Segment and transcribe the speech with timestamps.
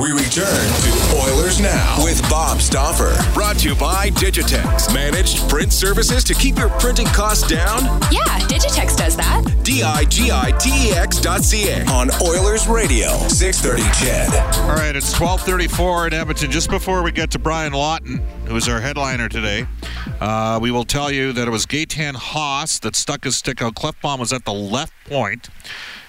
[0.00, 3.14] We return to Oilers Now with Bob Stauffer.
[3.34, 4.94] Brought to you by Digitex.
[4.94, 7.82] Managed print services to keep your printing costs down?
[8.10, 9.44] Yeah, Digitex does that.
[9.62, 13.08] D-I-G-I-T-E-X dot C-A on Oilers Radio.
[13.28, 14.32] 630 CHED.
[14.60, 16.50] All right, it's 1234 in Edmonton.
[16.50, 19.64] Just before we get to Brian Lawton, who is our headliner today,
[20.20, 23.76] uh, we will tell you that it was Gaetan Haas that stuck his stick out.
[23.76, 25.48] Klefbom was at the left point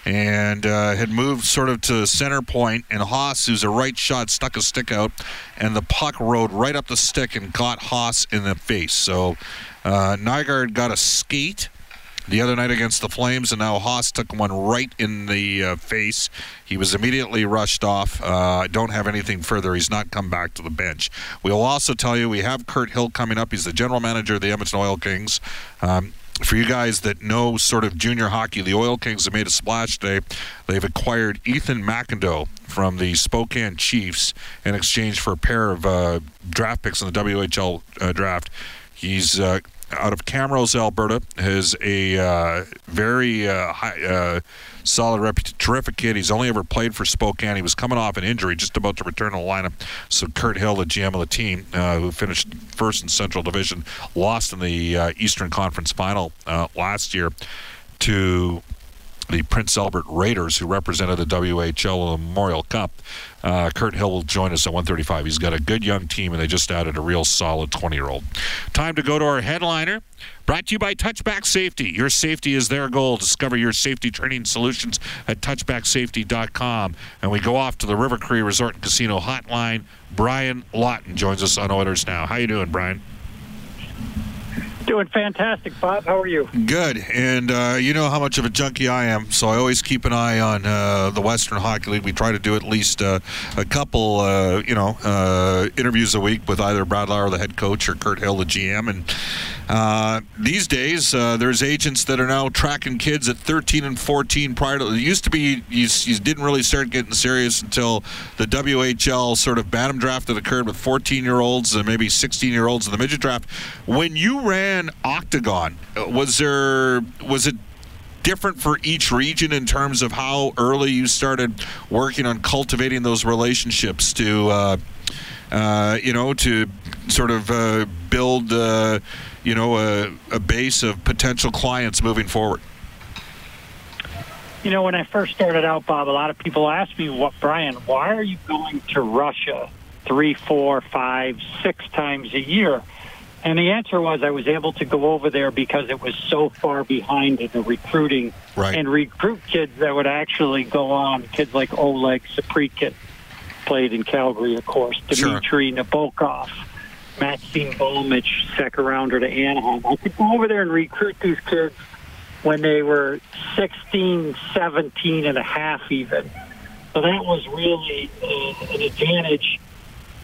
[0.06, 4.32] and uh, had moved sort of to center point, and Haas, who's a right shot,
[4.32, 5.12] stuck his stick out,
[5.56, 8.94] and the puck rode right up the stick and got Haas in the face.
[8.94, 9.38] So
[9.86, 11.70] uh, Nygard got a skate
[12.28, 15.76] the other night against the Flames, and now Haas took one right in the uh,
[15.76, 16.30] face.
[16.64, 18.22] He was immediately rushed off.
[18.24, 19.74] I uh, don't have anything further.
[19.74, 21.10] He's not come back to the bench.
[21.44, 23.52] We'll also tell you we have Kirt Hill coming up.
[23.52, 25.40] He's the general manager of the Edmonton Oil Kings.
[25.82, 26.14] Um,
[26.44, 29.52] for you guys that know sort of junior hockey, the Oil Kings have made a
[29.52, 30.26] splash today.
[30.68, 34.34] They've acquired Ethan McIndoe from the Spokane Chiefs
[34.66, 36.20] in exchange for a pair of uh,
[36.50, 38.50] draft picks in the WHL uh, draft.
[38.94, 39.60] He's uh,
[39.94, 44.40] out of Camrose, Alberta, has a uh, very uh, high, uh,
[44.84, 46.16] solid reputation, terrific kid.
[46.16, 47.56] He's only ever played for Spokane.
[47.56, 49.74] He was coming off an injury, just about to return to the lineup.
[50.10, 53.86] So Kirt Hill, the GM of the team, uh, who finished first in Central Division,
[54.16, 57.30] lost in the uh, Eastern Conference Final uh, last year
[58.00, 58.62] to
[59.32, 62.92] the Prince Albert Raiders, who represented the WHL Memorial Cup.
[63.44, 65.26] Uh, Kirt Hill will join us at 135.
[65.26, 68.08] He's got a good young team, and they just added a real solid 20 year
[68.08, 68.24] old.
[68.74, 70.02] Time to go to our headliner.
[70.46, 71.90] Brought to you by Touchback Safety.
[71.90, 73.18] Your safety is their goal.
[73.18, 76.96] Discover your safety training solutions at touchbacksafety.com.
[77.22, 79.84] And we go off to the River Cree Resort and Casino hotline.
[80.16, 82.26] Brian Lawton joins us on Oilers Now.
[82.26, 83.02] How you doing, Brian?
[84.92, 86.04] Doing fantastic, Bob.
[86.04, 86.50] How are you?
[86.66, 86.98] Good.
[86.98, 90.04] And uh, you know how much of a junkie I am, so I always keep
[90.04, 92.04] an eye on uh, the Western Hockey League.
[92.04, 93.22] We try to do at least uh,
[93.56, 97.56] a couple, uh, you know, uh, interviews a week with either Brad Lauer, the head
[97.56, 98.90] coach, or Kirt Hill, the GM.
[98.90, 99.16] And
[99.72, 104.54] uh, these days, there's agents that are now tracking kids at 13 and 14.
[104.54, 108.04] Prior to it used to be, you, you didn't really start getting serious until
[108.36, 112.52] the WHL sort of Bantam draft that occurred with 14 year olds and maybe 16
[112.52, 113.50] year olds in the midget draft.
[113.86, 117.56] When you ran Octagon, was there was it
[118.24, 121.54] different for each region in terms of how early you started
[121.90, 124.78] working on cultivating those relationships to uh,
[125.52, 126.68] uh, you know to
[127.08, 129.00] sort of uh, build uh,
[129.44, 132.62] you know a, a base of potential clients moving forward
[134.64, 137.34] you know when i first started out bob a lot of people asked me what
[137.40, 139.70] brian why are you going to russia
[140.06, 142.84] three four five six times a year
[143.44, 146.50] and the answer was I was able to go over there because it was so
[146.50, 148.78] far behind in the recruiting right.
[148.78, 151.24] and recruit kids that would actually go on.
[151.24, 152.94] Kids like Oleg Saprykin
[153.66, 155.84] played in Calgary, of course, Dmitry sure.
[155.84, 156.50] Nabokov,
[157.22, 159.86] Maxime Bomich, second rounder to Anaheim.
[159.86, 161.76] I could go over there and recruit these kids
[162.42, 163.22] when they were
[163.56, 166.30] 16, 17 and a half even.
[166.94, 169.60] So that was really uh, an advantage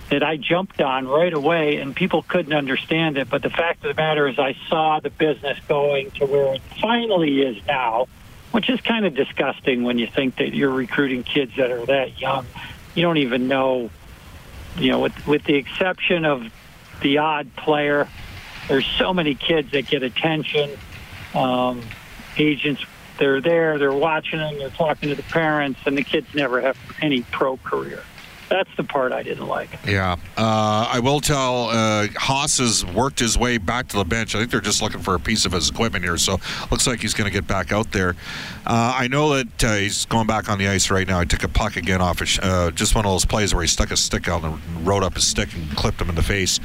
[0.09, 3.29] that I jumped on right away, and people couldn't understand it.
[3.29, 6.61] But the fact of the matter is, I saw the business going to where it
[6.81, 8.07] finally is now,
[8.51, 12.19] which is kind of disgusting when you think that you're recruiting kids that are that
[12.19, 12.47] young.
[12.95, 13.91] You don't even know,
[14.77, 16.51] you know, with, with the exception of
[17.01, 18.07] the odd player,
[18.67, 20.71] there's so many kids that get attention.
[21.33, 21.81] Um,
[22.38, 22.83] agents
[23.17, 26.77] they're there, they're watching them, they're talking to the parents, and the kids never have
[27.01, 28.03] any pro career.
[28.49, 29.69] That's the part I didn't like.
[29.85, 31.69] Yeah, uh, I will tell.
[31.69, 34.35] Uh, Haas has worked his way back to the bench.
[34.35, 36.39] I think they're just looking for a piece of his equipment here, so
[36.71, 38.15] looks like he's going to get back out there.
[38.65, 41.19] Uh, I know that uh, he's going back on the ice right now.
[41.19, 43.67] I took a puck again off of uh, just one of those plays where he
[43.67, 46.59] stuck a stick out and rode up his stick and clipped him in the face.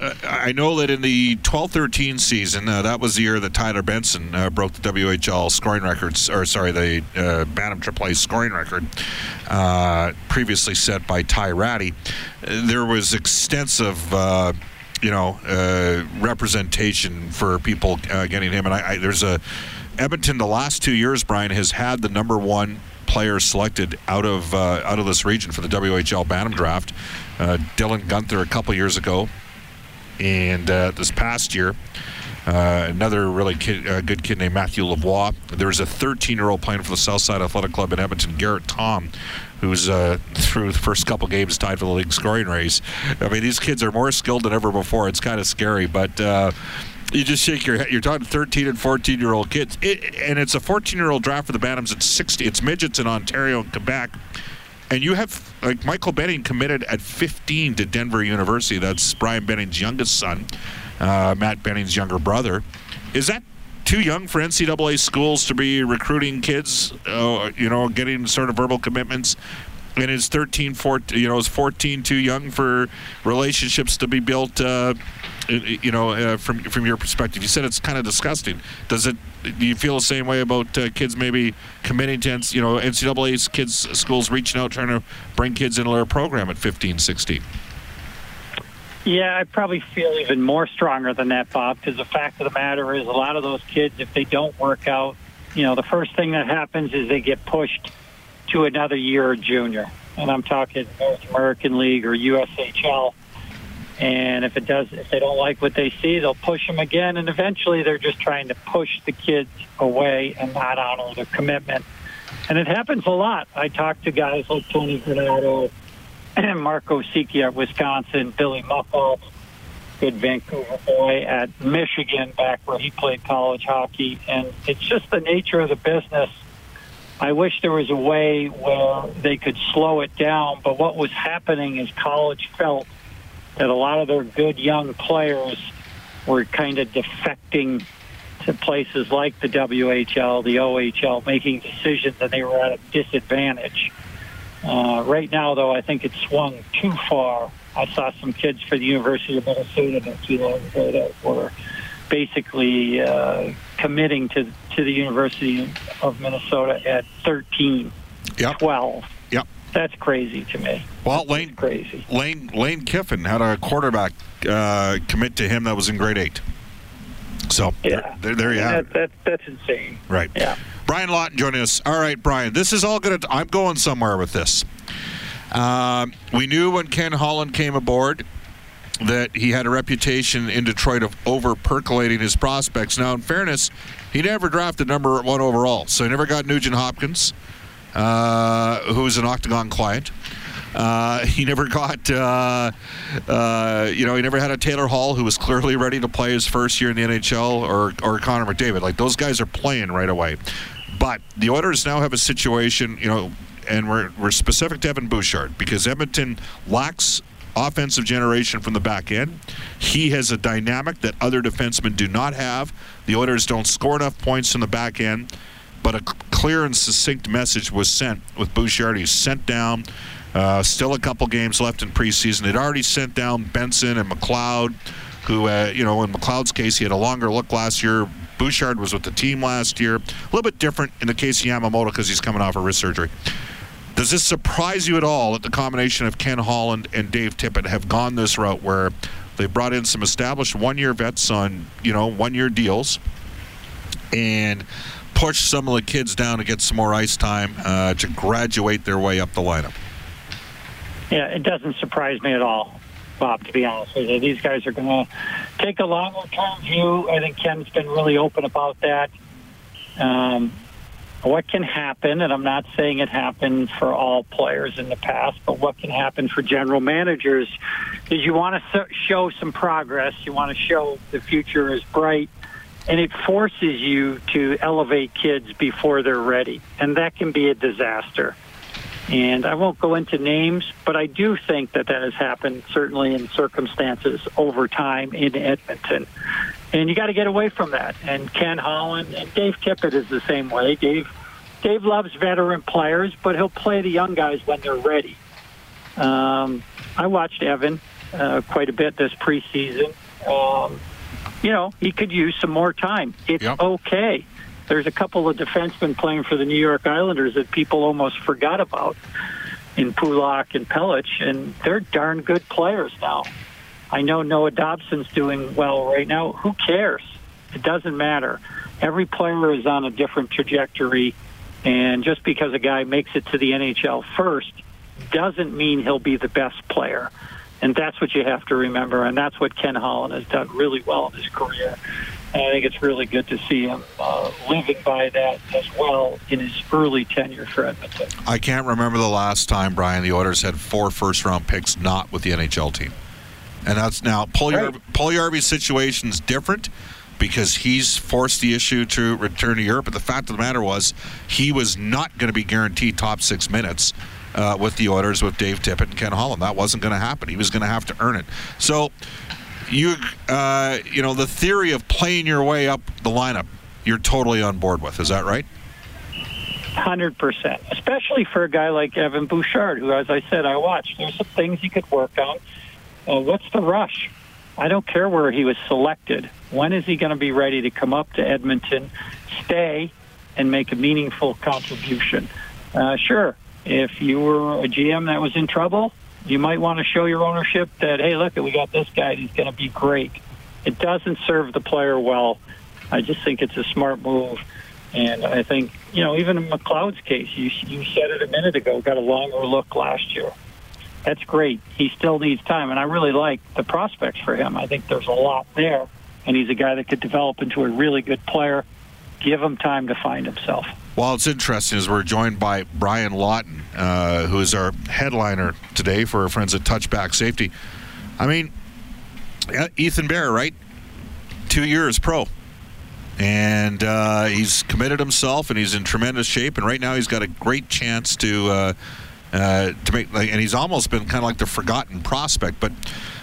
[0.00, 3.54] Uh, uh, I know that in the 12-13 season, uh, that was the year that
[3.54, 8.52] Tyler Benson uh, broke the WHL scoring records, or sorry, the uh, Bantam AAA scoring
[8.52, 8.86] record
[9.48, 11.94] uh, previously set by Ty Rattie.
[12.46, 13.98] Uh, there was extensive.
[15.00, 15.38] you know,
[16.18, 17.98] representation for people
[18.28, 19.40] getting him, and I, I, there's a
[19.96, 20.38] Edmonton.
[20.38, 24.98] The last two years, Brian has had the number one player selected out of out
[24.98, 26.92] of this region for the WHL Bantam draft.
[27.38, 29.28] Dylan Guenther a couple years ago
[30.20, 31.74] and uh, this past year,
[32.46, 35.34] uh, another really kid, uh, good kid named Matthew Lavoie.
[35.48, 39.10] There's a 13 year old playing for the Southside Athletic Club in Edmonton, Garrett Tom,
[39.60, 42.80] who's uh, through the first couple games tied for the league scoring race.
[43.20, 45.08] I mean, these kids are more skilled than ever before.
[45.08, 46.20] It's kind of scary, but.
[46.20, 46.52] Uh,
[47.10, 47.86] you just shake your head.
[47.90, 51.22] You're talking 13 and 14 year old kids, it, and it's a 14 year old
[51.22, 51.90] draft for the Bantams.
[51.90, 52.44] It's 60.
[52.44, 54.10] It's midgets in Ontario and Quebec
[54.90, 58.78] and you have like Michael Benning committed at 15 to Denver University.
[58.78, 60.46] That's Brian Benning's youngest son,
[61.00, 62.62] uh, Matt Benning's younger brother.
[63.14, 63.42] Is that
[63.84, 66.92] too young for NCAA schools to be recruiting kids?
[67.06, 69.36] Uh, you know, getting sort of verbal commitments.
[69.96, 72.88] And is 13, 14, you know, is 14 too young for
[73.24, 74.60] relationships to be built?
[74.60, 74.94] Uh,
[75.48, 78.60] you know, uh, from from your perspective, you said it's kind of disgusting.
[78.88, 79.16] Does it?
[79.42, 83.48] Do you feel the same way about uh, kids maybe committing to, you know, NCAA's
[83.48, 85.02] kids schools reaching out trying to
[85.36, 87.42] bring kids into their program at 15, 16?
[89.04, 92.58] Yeah, I probably feel even more stronger than that, Bob, because the fact of the
[92.58, 95.16] matter is a lot of those kids, if they don't work out,
[95.54, 97.90] you know, the first thing that happens is they get pushed
[98.48, 99.90] to another year junior.
[100.18, 103.14] And I'm talking North American League or USHL
[103.98, 107.16] and if it does, if they don't like what they see, they'll push them again.
[107.16, 109.50] And eventually, they're just trying to push the kids
[109.80, 111.84] away and not honor their commitment.
[112.48, 113.48] And it happens a lot.
[113.56, 115.70] I talk to guys like Tony Granato,
[116.36, 119.20] and Mark Osiecki at Wisconsin, Billy Muckalt,
[119.98, 124.20] good Vancouver boy at Michigan, back where he played college hockey.
[124.28, 126.30] And it's just the nature of the business.
[127.20, 130.60] I wish there was a way where they could slow it down.
[130.62, 132.86] But what was happening is college felt
[133.58, 135.58] that a lot of their good young players
[136.26, 137.84] were kind of defecting
[138.44, 143.92] to places like the WHL, the OHL, making decisions, and they were at a disadvantage.
[144.64, 147.50] Uh, right now, though, I think it swung too far.
[147.76, 151.52] I saw some kids for the University of Minnesota not too long ago that were
[152.08, 155.70] basically uh, committing to to the University
[156.02, 157.92] of Minnesota at 13,
[158.38, 158.58] yep.
[158.58, 159.04] 12.
[159.72, 160.84] That's crazy to me.
[161.04, 162.04] Well, Lane crazy.
[162.10, 164.12] Lane Lane Kiffin had a quarterback
[164.48, 166.40] uh, commit to him that was in grade eight.
[167.50, 169.98] So yeah, there, there you have that, that, That's insane.
[170.08, 170.30] Right.
[170.34, 170.56] Yeah.
[170.86, 171.82] Brian Lawton joining us.
[171.84, 172.52] All right, Brian.
[172.52, 173.24] This is all good.
[173.28, 174.64] I'm going somewhere with this.
[175.52, 178.24] Uh, we knew when Ken Holland came aboard
[179.06, 182.98] that he had a reputation in Detroit of over percolating his prospects.
[182.98, 183.70] Now, in fairness,
[184.12, 187.32] he never drafted number one overall, so he never got Nugent Hopkins
[187.98, 190.12] uh, who is an Octagon client.
[190.74, 192.70] Uh, he never got, uh,
[193.26, 196.30] uh, you know, he never had a Taylor Hall who was clearly ready to play
[196.32, 198.82] his first year in the NHL or, or Connor McDavid.
[198.82, 200.36] Like, those guys are playing right away.
[200.98, 203.32] But the Oilers now have a situation, you know,
[203.68, 207.20] and we're, we're specific to Evan Bouchard because Edmonton lacks
[207.56, 209.40] offensive generation from the back end.
[209.78, 212.72] He has a dynamic that other defensemen do not have.
[213.06, 215.36] The Oilers don't score enough points from the back end
[215.90, 218.98] but a clear and succinct message was sent with Bouchard.
[218.98, 219.84] He's sent down.
[220.34, 222.42] Uh, still a couple games left in preseason.
[222.42, 224.74] They'd already sent down Benson and McLeod,
[225.26, 228.06] who, uh, you know, in McLeod's case, he had a longer look last year.
[228.36, 229.94] Bouchard was with the team last year.
[229.94, 232.80] A little bit different in the case of Yamamoto because he's coming off a wrist
[232.80, 233.08] surgery.
[233.94, 237.66] Does this surprise you at all that the combination of Ken Holland and Dave Tippett
[237.66, 238.90] have gone this route where
[239.38, 242.98] they brought in some established one-year vets on, you know, one-year deals,
[244.12, 244.66] and
[245.18, 248.84] push some of the kids down to get some more ice time uh, to graduate
[248.84, 249.74] their way up the lineup.
[251.10, 252.80] Yeah, it doesn't surprise me at all,
[253.18, 254.20] Bob, to be honest with you.
[254.20, 255.12] These guys are going to
[255.58, 257.10] take a longer term view.
[257.10, 259.10] I think Ken's been really open about that.
[259.98, 260.52] Um,
[261.24, 265.40] what can happen, and I'm not saying it happened for all players in the past,
[265.44, 267.48] but what can happen for general managers
[268.08, 270.14] is you want to show some progress.
[270.22, 272.30] You want to show the future is bright
[272.88, 277.54] and it forces you to elevate kids before they're ready, and that can be a
[277.54, 278.34] disaster.
[279.10, 283.14] And I won't go into names, but I do think that that has happened certainly
[283.14, 286.06] in circumstances over time in Edmonton.
[286.72, 287.96] And you got to get away from that.
[288.02, 290.74] And Ken Holland and Dave Tippett is the same way.
[290.74, 291.08] Dave
[291.62, 295.16] Dave loves veteran players, but he'll play the young guys when they're ready.
[295.96, 296.62] Um,
[296.96, 297.80] I watched Evan
[298.12, 299.94] uh, quite a bit this preseason.
[300.26, 300.78] Um,
[301.42, 303.14] you know, he could use some more time.
[303.26, 303.60] It's Yep.
[303.60, 304.24] okay.
[304.68, 308.60] There's a couple of defensemen playing for the New York Islanders that people almost forgot
[308.60, 308.96] about
[309.76, 313.24] in Pulock and Pelech, and they're darn good players now.
[313.90, 316.32] I know Noah Dobson's doing well right now.
[316.32, 317.02] Who cares?
[317.54, 318.40] It doesn't matter.
[318.82, 321.14] Every player is on a different trajectory,
[321.64, 324.52] and just because a guy makes it to the NHL first
[325.10, 327.10] doesn't mean he'll be the best player.
[327.60, 330.82] And that's what you have to remember, and that's what Ken Holland has done really
[330.82, 331.76] well in his career.
[332.34, 336.18] And I think it's really good to see him uh, living by that as well
[336.28, 338.08] in his early tenure for Edmonton.
[338.26, 342.12] I can't remember the last time, Brian, the Oilers had four first round picks not
[342.12, 342.92] with the NHL team.
[343.66, 344.92] And that's now Puljujärvi Right.
[344.92, 346.68] Puljujärvi's situation's different
[347.18, 349.86] because he's forced the issue to return to Europe.
[349.86, 350.94] But the fact of the matter was,
[351.26, 353.92] he was not going to be guaranteed top six minutes
[354.38, 356.40] uh, with the Oilers with Dave Tippett and Ken Holland.
[356.42, 357.28] That wasn't going to happen.
[357.28, 358.24] He was going to have to earn it.
[358.58, 358.90] So,
[359.68, 359.96] you,
[360.28, 363.46] uh, you know, the theory of playing your way up the lineup,
[363.84, 365.00] you're totally on board with.
[365.00, 365.44] Is that right?
[366.74, 370.96] Hundred percent, especially for a guy like Evan Bouchard, who, as I said, I watched.
[370.96, 372.38] There's some things he could work on.
[373.08, 374.08] Uh, what's the rush?
[374.56, 376.30] I don't care where he was selected.
[376.52, 378.92] When is he going to be ready to come up to Edmonton,
[379.44, 379.92] stay,
[380.36, 382.28] and make a meaningful contribution?
[382.72, 383.34] Uh, sure,
[383.68, 385.92] if you were a GM that was in trouble,
[386.26, 389.14] you might want to show your ownership that, hey, look, we got this guy.
[389.14, 390.12] He's going to be great.
[390.64, 392.38] It doesn't serve the player well.
[392.90, 394.38] I just think it's a smart move.
[394.94, 398.56] And I think, you know, even in McLeod's case, you, you said it a minute
[398.56, 400.32] ago, got a longer look last year.
[401.04, 401.60] That's great.
[401.76, 404.56] He still needs time, and I really like the prospects for him.
[404.56, 405.86] I think there's a lot there,
[406.26, 408.64] and he's a guy that could develop into a really good player.
[409.20, 410.66] Give him time to find himself.
[410.98, 416.04] Well, it's interesting as we're joined by Brian Lawton, uh, who is our headliner today
[416.04, 417.52] for our friends at Touchback Safety.
[418.18, 418.52] I mean,
[419.76, 420.52] Ethan Bear, right?
[421.48, 422.26] Two years pro.
[423.16, 426.58] And uh, he's committed himself, and he's in tremendous shape.
[426.58, 428.72] And right now, he's got a great chance to uh,
[429.32, 430.12] uh, to make.
[430.12, 432.60] Like, and he's almost been kind of like the forgotten prospect.
[432.60, 432.72] But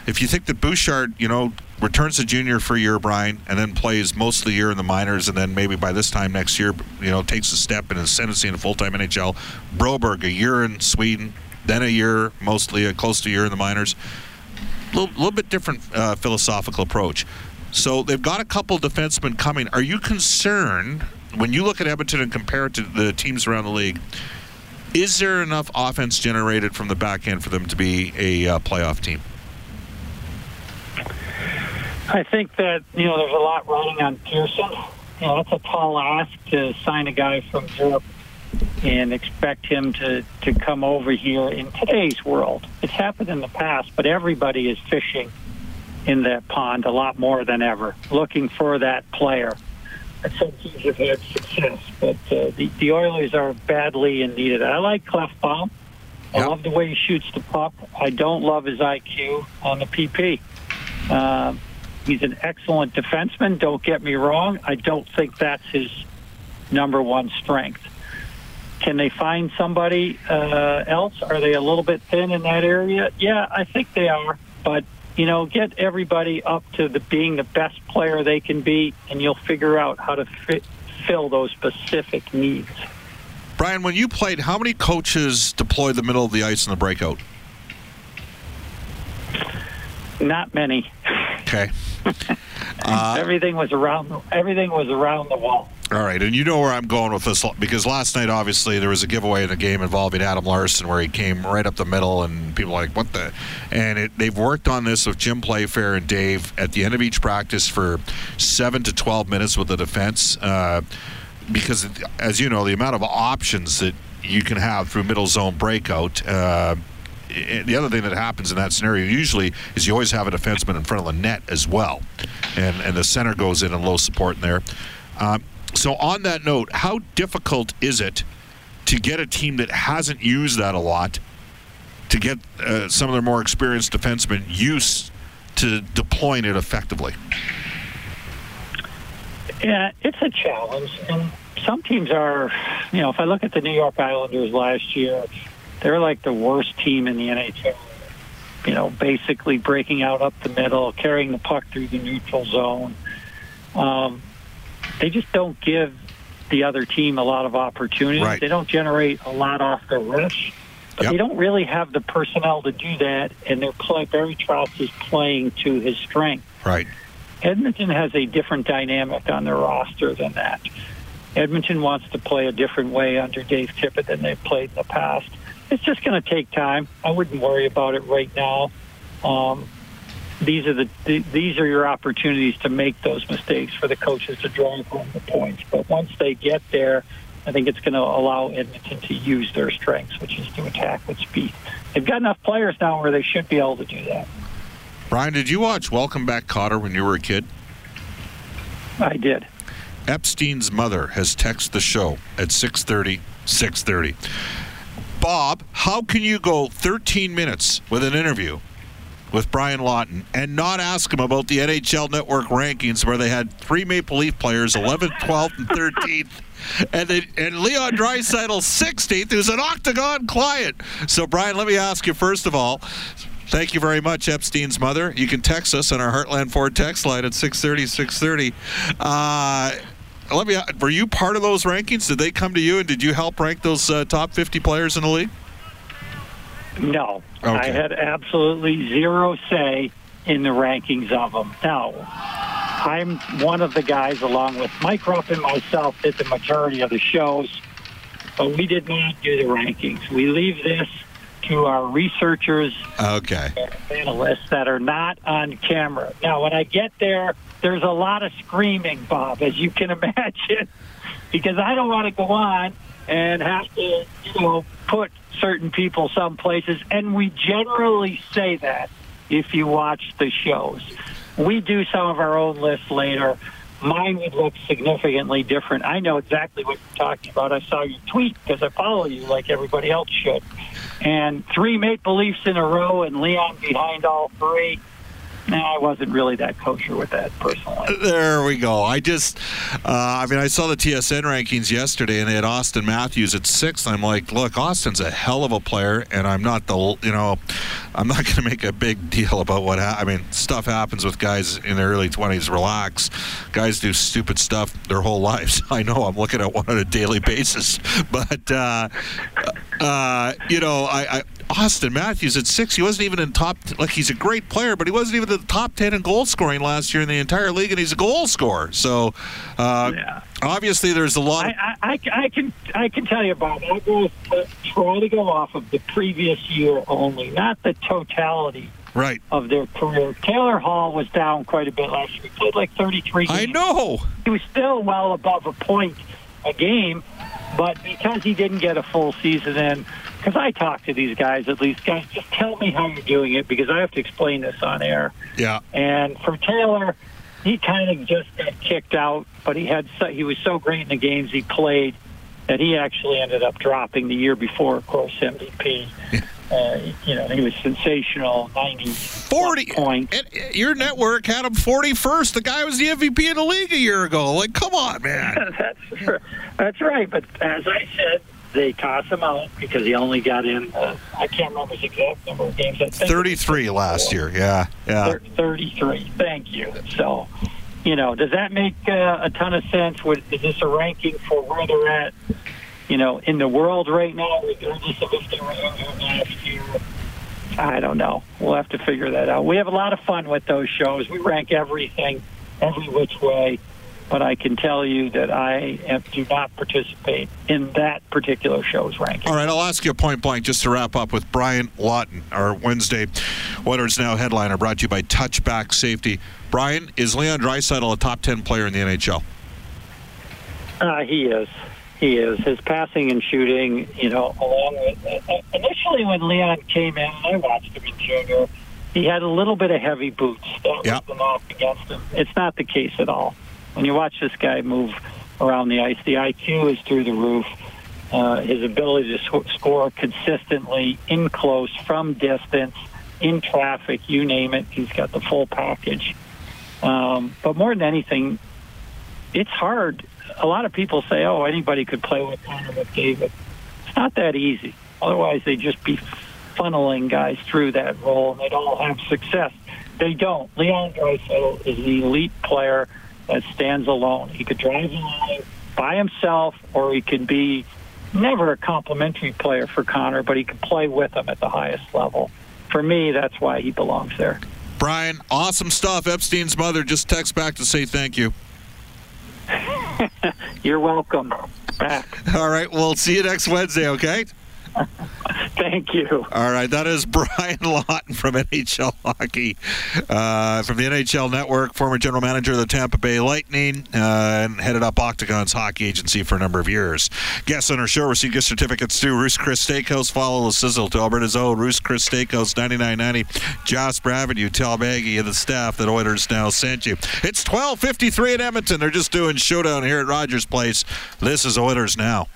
[0.08, 3.58] if you think that Bouchard, you know, returns to junior for a year, Brian, and
[3.58, 6.32] then plays most of the year in the minors, and then maybe by this time
[6.32, 9.36] next year, you know, takes a step in ascendancy in full time NHL.
[9.78, 11.34] Broberg, a year in Sweden,
[11.66, 13.96] then a year, mostly uh, close to a year in the minors.
[14.94, 17.26] A little, little bit different uh, philosophical approach.
[17.72, 19.68] So they've got a couple defensemen coming.
[19.70, 21.02] Are you concerned
[21.36, 24.00] when you look at Edmonton and compare it to the teams around the league?
[24.96, 28.60] Is there enough offense generated from the back end for them to be a uh,
[28.60, 29.20] playoff team?
[32.08, 34.72] I think that you know there's a lot riding on Persson.
[35.20, 38.04] You know, that's a tall ask to sign a guy from Europe
[38.84, 42.66] and expect him to to come over here in today's world.
[42.82, 45.30] It's happened in the past, but everybody is fishing
[46.08, 49.58] in that pond a lot more than ever, looking for that player.
[50.40, 54.60] Some teams have had success, but uh, the the Oilers are badly in need of
[54.62, 54.72] that.
[54.72, 55.70] I like Klefbom.
[56.34, 56.48] I Yeah.
[56.48, 57.74] love the way he shoots the puck.
[58.00, 60.40] I don't love his IQ on the PP.
[61.10, 61.60] Um,
[62.06, 63.60] he's an excellent defenseman.
[63.60, 64.60] Don't get me wrong.
[64.64, 65.90] I don't think that's his
[66.72, 67.82] number one strength.
[68.82, 71.22] Can they find somebody uh, else?
[71.22, 73.12] Are they a little bit thin in that area?
[73.18, 74.38] Yeah, I think they are.
[74.64, 74.84] But
[75.16, 79.22] you know, get everybody up to the being the best player they can be, and
[79.22, 80.64] you'll figure out how to fit,
[81.08, 82.70] fill those specific needs.
[83.58, 86.78] Brian, when you played, how many coaches deployed the middle of the ice in the
[86.78, 87.20] breakout?
[90.20, 90.92] Not many.
[91.42, 91.72] Okay.
[92.88, 94.14] Uh, everything was around.
[94.32, 95.72] Everything was around the wall.
[95.92, 98.90] All right, and you know where I'm going with this because last night, obviously, there
[98.90, 101.86] was a giveaway in a game involving Adam Larsson where he came right up the
[101.86, 103.32] middle, and people like, "What the?"
[103.70, 107.04] And it, they've worked on this with Jim Playfair and Dave at the end of
[107.04, 108.00] each practice for
[108.40, 110.82] seven to twelve minutes with the defense, uh,
[111.52, 111.88] because
[112.18, 116.26] as you know, the amount of options that you can have through middle zone breakout.
[116.28, 116.76] Uh,
[117.28, 120.78] the other thing that happens in that scenario usually is you always have a defenseman
[120.78, 122.02] in front of the net as well,
[122.58, 124.64] and and the center goes in and low support in there.
[125.20, 125.44] Um,
[125.76, 128.24] so on that note, how difficult is it
[128.86, 131.20] to get a team that hasn't used that a lot
[132.10, 135.12] to get uh, some of their more experienced defensemen used
[135.56, 137.14] to deploying it effectively?
[139.64, 141.32] Yeah, it's a challenge, and
[141.66, 142.52] some teams are.
[142.92, 145.26] You know, if I look at the New York Islanders last year,
[145.82, 147.76] they're like the worst team in the NHL.
[148.68, 152.96] You know, basically breaking out up the middle, carrying the puck through the neutral zone.
[153.76, 154.22] Um,
[155.00, 155.94] they just don't give
[156.50, 158.22] the other team a lot of opportunities.
[158.22, 158.40] Right.
[158.40, 160.54] They don't generate a lot off the rush,
[160.96, 161.12] but Yep.
[161.12, 163.32] they don't really have the personnel to do that.
[163.48, 166.46] And they're play, Barry Trotz is playing to his strength.
[166.66, 166.88] Right.
[167.42, 170.62] Edmonton has a different dynamic on their roster than that.
[171.36, 174.84] Edmonton wants to play a different way under Dave Tippett than they've played in the
[174.84, 175.28] past.
[175.70, 176.88] It's just going to take time.
[177.04, 178.72] I wouldn't worry about it right now.
[179.24, 179.68] Um,
[180.46, 184.40] these are the th- these are your opportunities to make those mistakes for the coaches
[184.40, 185.64] to drive home the points.
[185.70, 187.04] But once they get there,
[187.46, 191.08] I think it's going to allow Edmonton to use their strengths, which is to attack
[191.08, 191.54] with speed.
[191.94, 194.28] They've got enough players now where they should be able to do that.
[195.10, 197.46] Brian, did you watch Welcome Back Kotter when you were a kid?
[199.00, 199.46] I did.
[200.08, 203.20] Epstein's mother has texted the show at 6:30.
[203.46, 204.16] 6:30.
[205.20, 208.60] Bob, how can you go 13 minutes with an interview
[209.32, 213.52] with Brian Lawton and not ask him about the NHL Network rankings where they had
[213.60, 216.30] three Maple Leaf players, 11th, 12th, and 13th,
[216.94, 220.82] and they, and Leon Draisaitl 16th, who's an Octagon client.
[221.08, 222.82] So, Brian, let me ask you first of all.
[223.48, 225.14] Thank you very much, Epstein's mother.
[225.16, 228.54] You can text us on our Heartland Ford text line at 630 630.
[229.00, 229.72] Uh,
[230.34, 230.58] let me.
[230.82, 232.08] Were you part of those rankings?
[232.08, 234.98] Did they come to you, and did you help rank those uh, top 50 players
[234.98, 235.30] in the league?
[236.80, 237.50] No, Okay.
[237.52, 239.92] I had absolutely zero say
[240.26, 241.54] in the rankings of them.
[241.64, 246.82] Now, I'm one of the guys, along with Mike Rupp and myself, did the majority
[246.82, 247.62] of the shows,
[248.38, 250.10] but we did not do the rankings.
[250.10, 250.88] We leave this
[251.44, 253.50] to our researchers Okay.
[253.92, 256.12] analysts that are not on camera.
[256.24, 260.68] Now, when I get there, there's a lot of screaming, Bob, as you can imagine,
[261.32, 262.74] because I don't want to go on
[263.08, 266.80] and have to, you know, put certain people some places.
[266.90, 268.90] And we generally say that
[269.30, 270.82] if you watch the shows.
[271.38, 273.38] We do some of our own lists later.
[273.82, 275.86] Mine would look significantly different.
[275.86, 277.52] I know exactly what you're talking about.
[277.52, 280.42] I saw your tweet because I follow you like everybody else should.
[281.02, 284.80] And three Maple Leafs in a row and Leon behind all three.
[285.48, 287.96] No, I wasn't really that kosher with that personally.
[288.02, 288.82] There we go.
[288.82, 289.38] I just,
[289.86, 293.46] uh, I mean, I saw the TSN rankings yesterday, and they had Auston Matthews at
[293.46, 293.88] sixth.
[293.88, 297.38] I'm like, look, Auston's a hell of a player, and I'm not the, you know,
[297.96, 299.80] I'm not going to make a big deal about what.
[299.80, 302.50] Ha- I mean, stuff happens with guys in their early 20s.
[302.52, 303.10] Relax.
[303.52, 305.62] Guys do stupid stuff their whole lives.
[305.72, 306.04] I know.
[306.04, 307.80] I'm looking at one on a daily basis,
[308.12, 308.90] but uh,
[309.80, 312.76] uh, you know, I, I Auston Matthews at six.
[312.76, 313.58] He wasn't even in top.
[313.80, 316.26] Like he's a great player, but he wasn't even in the top ten in goal
[316.26, 318.72] scoring last year in the entire league, and he's a goal scorer.
[318.72, 319.14] So
[319.58, 320.22] uh, Yeah.
[320.46, 321.46] Obviously, there's a lot.
[321.46, 323.62] I, Of, I, I, I can I can tell you, Bob.
[323.64, 324.10] I go
[324.64, 329.22] try to go off of the previous year only, not the totality right.
[329.32, 330.16] of their career.
[330.24, 332.24] Taylor Hall was down quite a bit last year.
[332.24, 333.40] He played like 33 games.
[333.40, 334.00] I know.
[334.24, 335.96] He was still well above a point
[336.46, 337.04] a game,
[337.58, 339.86] but because he didn't get a full season in,
[340.18, 343.34] because I talk to these guys at least, guys, just tell me how you're doing
[343.34, 345.12] it because I have to explain this on air.
[345.38, 345.60] Yeah.
[345.74, 346.96] And for Taylor,
[347.46, 350.82] he kind of just got kicked out, but he had so, he was so great
[350.82, 351.96] in the games he played
[352.48, 355.88] that he actually ended up dropping the year before, of course, MVP.
[356.52, 360.16] Uh, you know, he was sensational, 90 Forty points.
[360.16, 362.36] and, uh, your network had him forty first.
[362.36, 364.34] The guy was the MVP of the league a year ago.
[364.34, 365.56] Like, come on, man.
[365.58, 366.22] that's
[366.58, 367.10] that's right.
[367.10, 368.22] But as I said,
[368.56, 370.74] they toss him out because he only got in.
[370.74, 372.80] Uh, I can't remember his exact number of games.
[372.98, 374.30] Thirty-three last year.
[374.30, 374.66] Yeah.
[374.88, 375.06] Yeah.
[375.06, 376.12] Thir- Thirty-three.
[376.18, 376.74] Thank you.
[376.96, 377.28] So,
[377.84, 380.00] you know, does that make uh, a ton of sense?
[380.32, 382.14] Is this a ranking for where they're at?
[382.88, 386.64] You know, in the world right now, regardless of if they were injured last year.
[387.58, 388.22] I don't know.
[388.40, 389.46] We'll have to figure that out.
[389.46, 391.10] We have a lot of fun with those shows.
[391.10, 392.22] We rank everything,
[392.62, 393.60] every which way.
[394.08, 399.00] But I can tell you that I am, do not participate in that particular show's
[399.00, 399.28] ranking.
[399.28, 402.24] All right, I'll ask you a point blank just to wrap up with Brian Lawton,
[402.32, 403.08] our Wednesday
[403.66, 406.20] Oilers Now headliner, brought to you by Touchback Safety.
[406.52, 409.24] Brian, is Leon Draisaitl a top 10 player in the NHL?
[410.80, 411.48] Uh, he is.
[412.00, 412.40] He is.
[412.40, 415.06] His passing and shooting, you know, along with.
[415.30, 418.48] Uh, initially, when Leon came in, I watched him in junior,
[418.94, 420.46] he had a little bit of heavy boots.
[420.64, 421.08] That Yep.
[421.08, 421.18] was
[421.50, 422.02] the against him.
[422.14, 423.36] It's not the case at all.
[423.76, 424.94] When you watch this guy move
[425.40, 427.46] around the ice, the IQ is through the roof.
[428.12, 432.76] Uh, his ability to sc- score consistently in close, from distance,
[433.20, 436.16] in traffic, you name it, he's got the full package.
[436.82, 438.40] Um, but more than anything,
[439.34, 440.06] it's hard.
[440.38, 443.32] A lot of people say, "Oh, anybody could play with Connor McDavid."
[443.88, 444.74] It's not that easy.
[445.02, 445.98] Otherwise, they'd just be
[446.56, 449.52] funneling guys through that role, and they'd all have success.
[449.98, 450.50] They don't.
[450.58, 452.88] Leon Draisaitl is an elite player
[453.28, 454.30] that stands alone.
[454.30, 455.42] He could drive a line
[455.76, 457.66] by himself, or he could be
[458.14, 461.94] never a complimentary player for Connor, but he could play with him at the highest
[461.94, 462.32] level.
[462.72, 464.40] For me, that's why he belongs there.
[464.80, 466.08] Brian, awesome stuff.
[466.08, 468.34] Epstein's mother just text back to say thank you.
[470.64, 471.34] You're welcome.
[471.80, 472.36] Back.
[472.36, 474.26] All right, we'll see you next Wednesday, okay?
[475.56, 476.26] Thank you.
[476.32, 479.58] All right, that is Brian Lawton from NHL Hockey,
[480.10, 484.60] uh, from the NHL Network, former general manager of the Tampa Bay Lightning, uh, and
[484.60, 487.10] headed up Octagon's hockey agency for a number of years.
[487.46, 490.12] Guests on our show receive gift certificates to Ruth's Chris Steakhouse.
[490.12, 493.26] Follow the sizzle to Alberta's own Ruth's Chris Steakhouse, 9990
[493.66, 494.50] Jasper Avenue.
[494.50, 496.98] Tell Maggie and the staff that Oilers now sent you.
[497.24, 498.80] It's 12:53 in Edmonton.
[498.80, 500.84] They're just doing showdown here at Rogers Place.
[501.20, 502.28] This is Oilers now.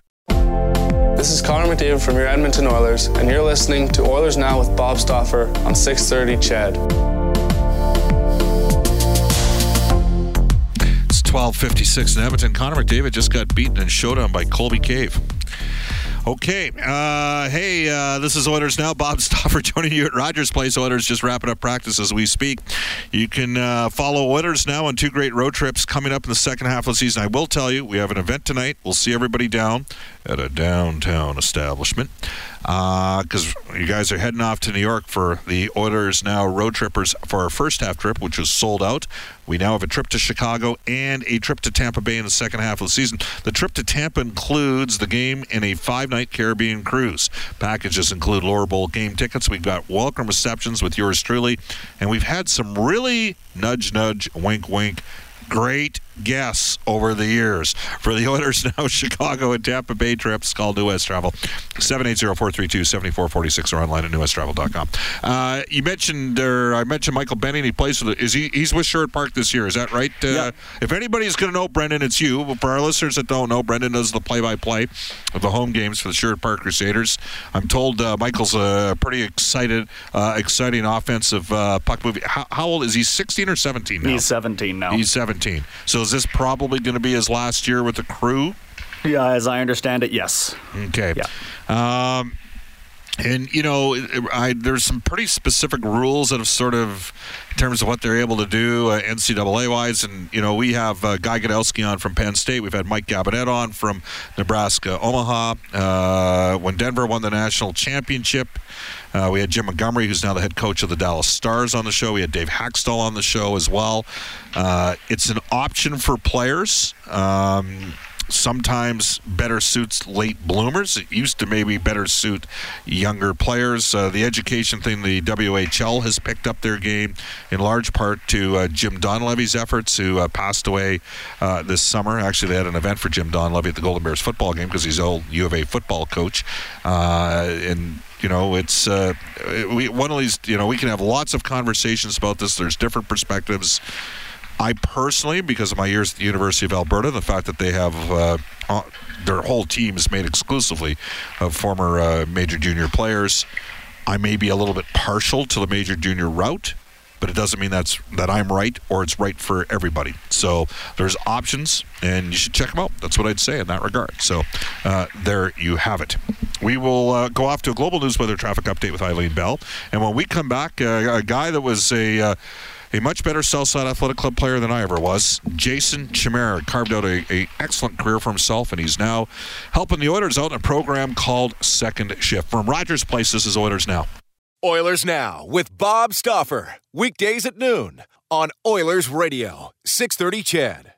[1.18, 4.76] This is Connor McDavid from your Edmonton Oilers, and you're listening to Oilers Now with
[4.78, 6.78] Bob Stauffer on 630 CHED.
[11.10, 12.54] It's 12:56 in Edmonton.
[12.54, 15.20] Connor McDavid just got beaten in showdown by Colby Cave.
[16.30, 16.70] Okay.
[16.80, 18.94] Uh, hey, uh, this is Oilers Now.
[18.94, 19.20] Bob
[19.64, 20.78] joining you at Rogers Place.
[20.78, 22.60] Oilers just wrapping up practice as we speak.
[23.12, 26.36] You can uh, follow Oilers Now on two great road trips coming up in the
[26.36, 27.24] second half of the season.
[27.24, 28.78] I will tell you, we have an event tonight.
[28.84, 29.88] We'll see everybody down
[30.24, 32.12] at a downtown establishment
[32.62, 36.76] because uh, you guys are heading off to New York for the Oilers Now road
[36.76, 39.08] trippers for our first half trip, which was sold out.
[39.48, 42.32] We now have a trip to Chicago and a trip to Tampa Bay in the
[42.32, 43.20] second half of the season.
[43.44, 47.30] The trip to Tampa includes the game and a five night Caribbean cruise.
[47.60, 49.50] Packages include lower bowl game tickets.
[49.50, 51.58] We've got welcome receptions with yours truly,
[52.00, 55.02] and we've had some really nudge, nudge, wink, wink
[55.50, 57.74] great guests over the years.
[58.00, 63.78] For the Oilers now, Chicago and Tampa Bay trips, call New West Travel, 780-432-7446 or
[63.78, 64.88] online at newwesttravel.com.
[65.24, 67.64] Uh, you mentioned, or I mentioned Michael Benning.
[67.64, 70.12] He plays with, is he, he's with Sherwood Park this year, is that right?
[70.24, 70.52] Uh, yeah.
[70.82, 72.44] If anybody's going to know Brendan, it's you.
[72.44, 74.88] But for our listeners that don't know, Brendan does the play-by-play
[75.34, 77.18] of the home games for the Sherwood Park Crusaders.
[77.54, 82.22] I'm told uh, Michael's a pretty excited, uh, exciting offensive uh, puck movie.
[82.26, 83.04] How, how, old is he?
[83.04, 84.10] 16 or 17 now?
[84.10, 84.92] He's 17 now.
[84.92, 85.64] He's 17.
[85.86, 88.56] So is this probably going to be his last year with the crew?
[89.06, 90.56] Yeah, as I understand it, yes.
[90.76, 91.14] Okay.
[91.16, 92.20] Yeah.
[92.20, 92.36] Um,
[93.20, 93.96] and you know,
[94.32, 97.12] I, there's some pretty specific rules that have sort of,
[97.52, 100.74] in terms of what they're able to do uh, NCAA wise, and you know, we
[100.74, 102.62] have uh, Guy Gadowski on from Penn State.
[102.62, 104.02] We've had Mike Gabinet on from
[104.38, 105.56] Nebraska Omaha.
[105.74, 108.48] Uh, when Denver won the national championship,
[109.14, 111.86] uh, we had Jim Montgomery, who's now the head coach of the Dallas Stars, on
[111.86, 112.14] the show.
[112.14, 114.06] We had Dave Hakstol on the show as well.
[114.56, 116.94] Uh, it's an option for players.
[117.08, 117.94] Um,
[118.32, 120.98] sometimes better suits late bloomers.
[120.98, 122.46] It used to maybe better suit
[122.86, 123.94] younger players.
[123.94, 127.16] Uh, the education thing, the WHL has picked up their game
[127.52, 131.00] in large part to uh, Jim Donlevy's efforts, who uh, passed away
[131.42, 132.20] uh, this summer.
[132.20, 134.84] Actually, they had an event for Jim Donlevy at the Golden Bears football game because
[134.84, 136.44] he's old U of A football coach.
[136.84, 139.14] Uh, and you know, it's uh,
[139.48, 140.40] we, one of these.
[140.46, 142.58] You know, we can have lots of conversations about this.
[142.58, 143.80] There's different perspectives.
[144.60, 147.72] I personally, because of my years at the University of Alberta, the fact that they
[147.72, 148.82] have uh, uh,
[149.26, 150.98] their whole team is made exclusively
[151.40, 153.46] of former uh, major junior players,
[154.06, 156.74] I may be a little bit partial to the major junior route,
[157.20, 160.16] but it doesn't mean that's that I'm right or it's right for everybody.
[160.30, 160.68] So
[160.98, 162.92] there's options, and you should check them out.
[163.02, 164.22] That's what I'd say in that regard.
[164.22, 164.44] So
[164.84, 166.18] uh, there you have it.
[166.62, 169.60] We will uh, go off to a global news weather traffic update with Eileen Bell,
[169.94, 172.36] and when we come back, uh, a guy that was a uh,
[172.94, 175.42] a much better Southside Athletic Club player than I ever was.
[175.56, 179.28] Jason Chimera carved out a, a, excellent career for himself, and he's now
[179.72, 182.50] helping the Oilers out in a program called Second Shift.
[182.50, 184.08] From Rogers Place, this is Oilers Now.
[184.64, 186.76] Oilers Now with Bob Stauffer.
[186.94, 190.94] Weekdays at noon on Oilers Radio, 630 CHED.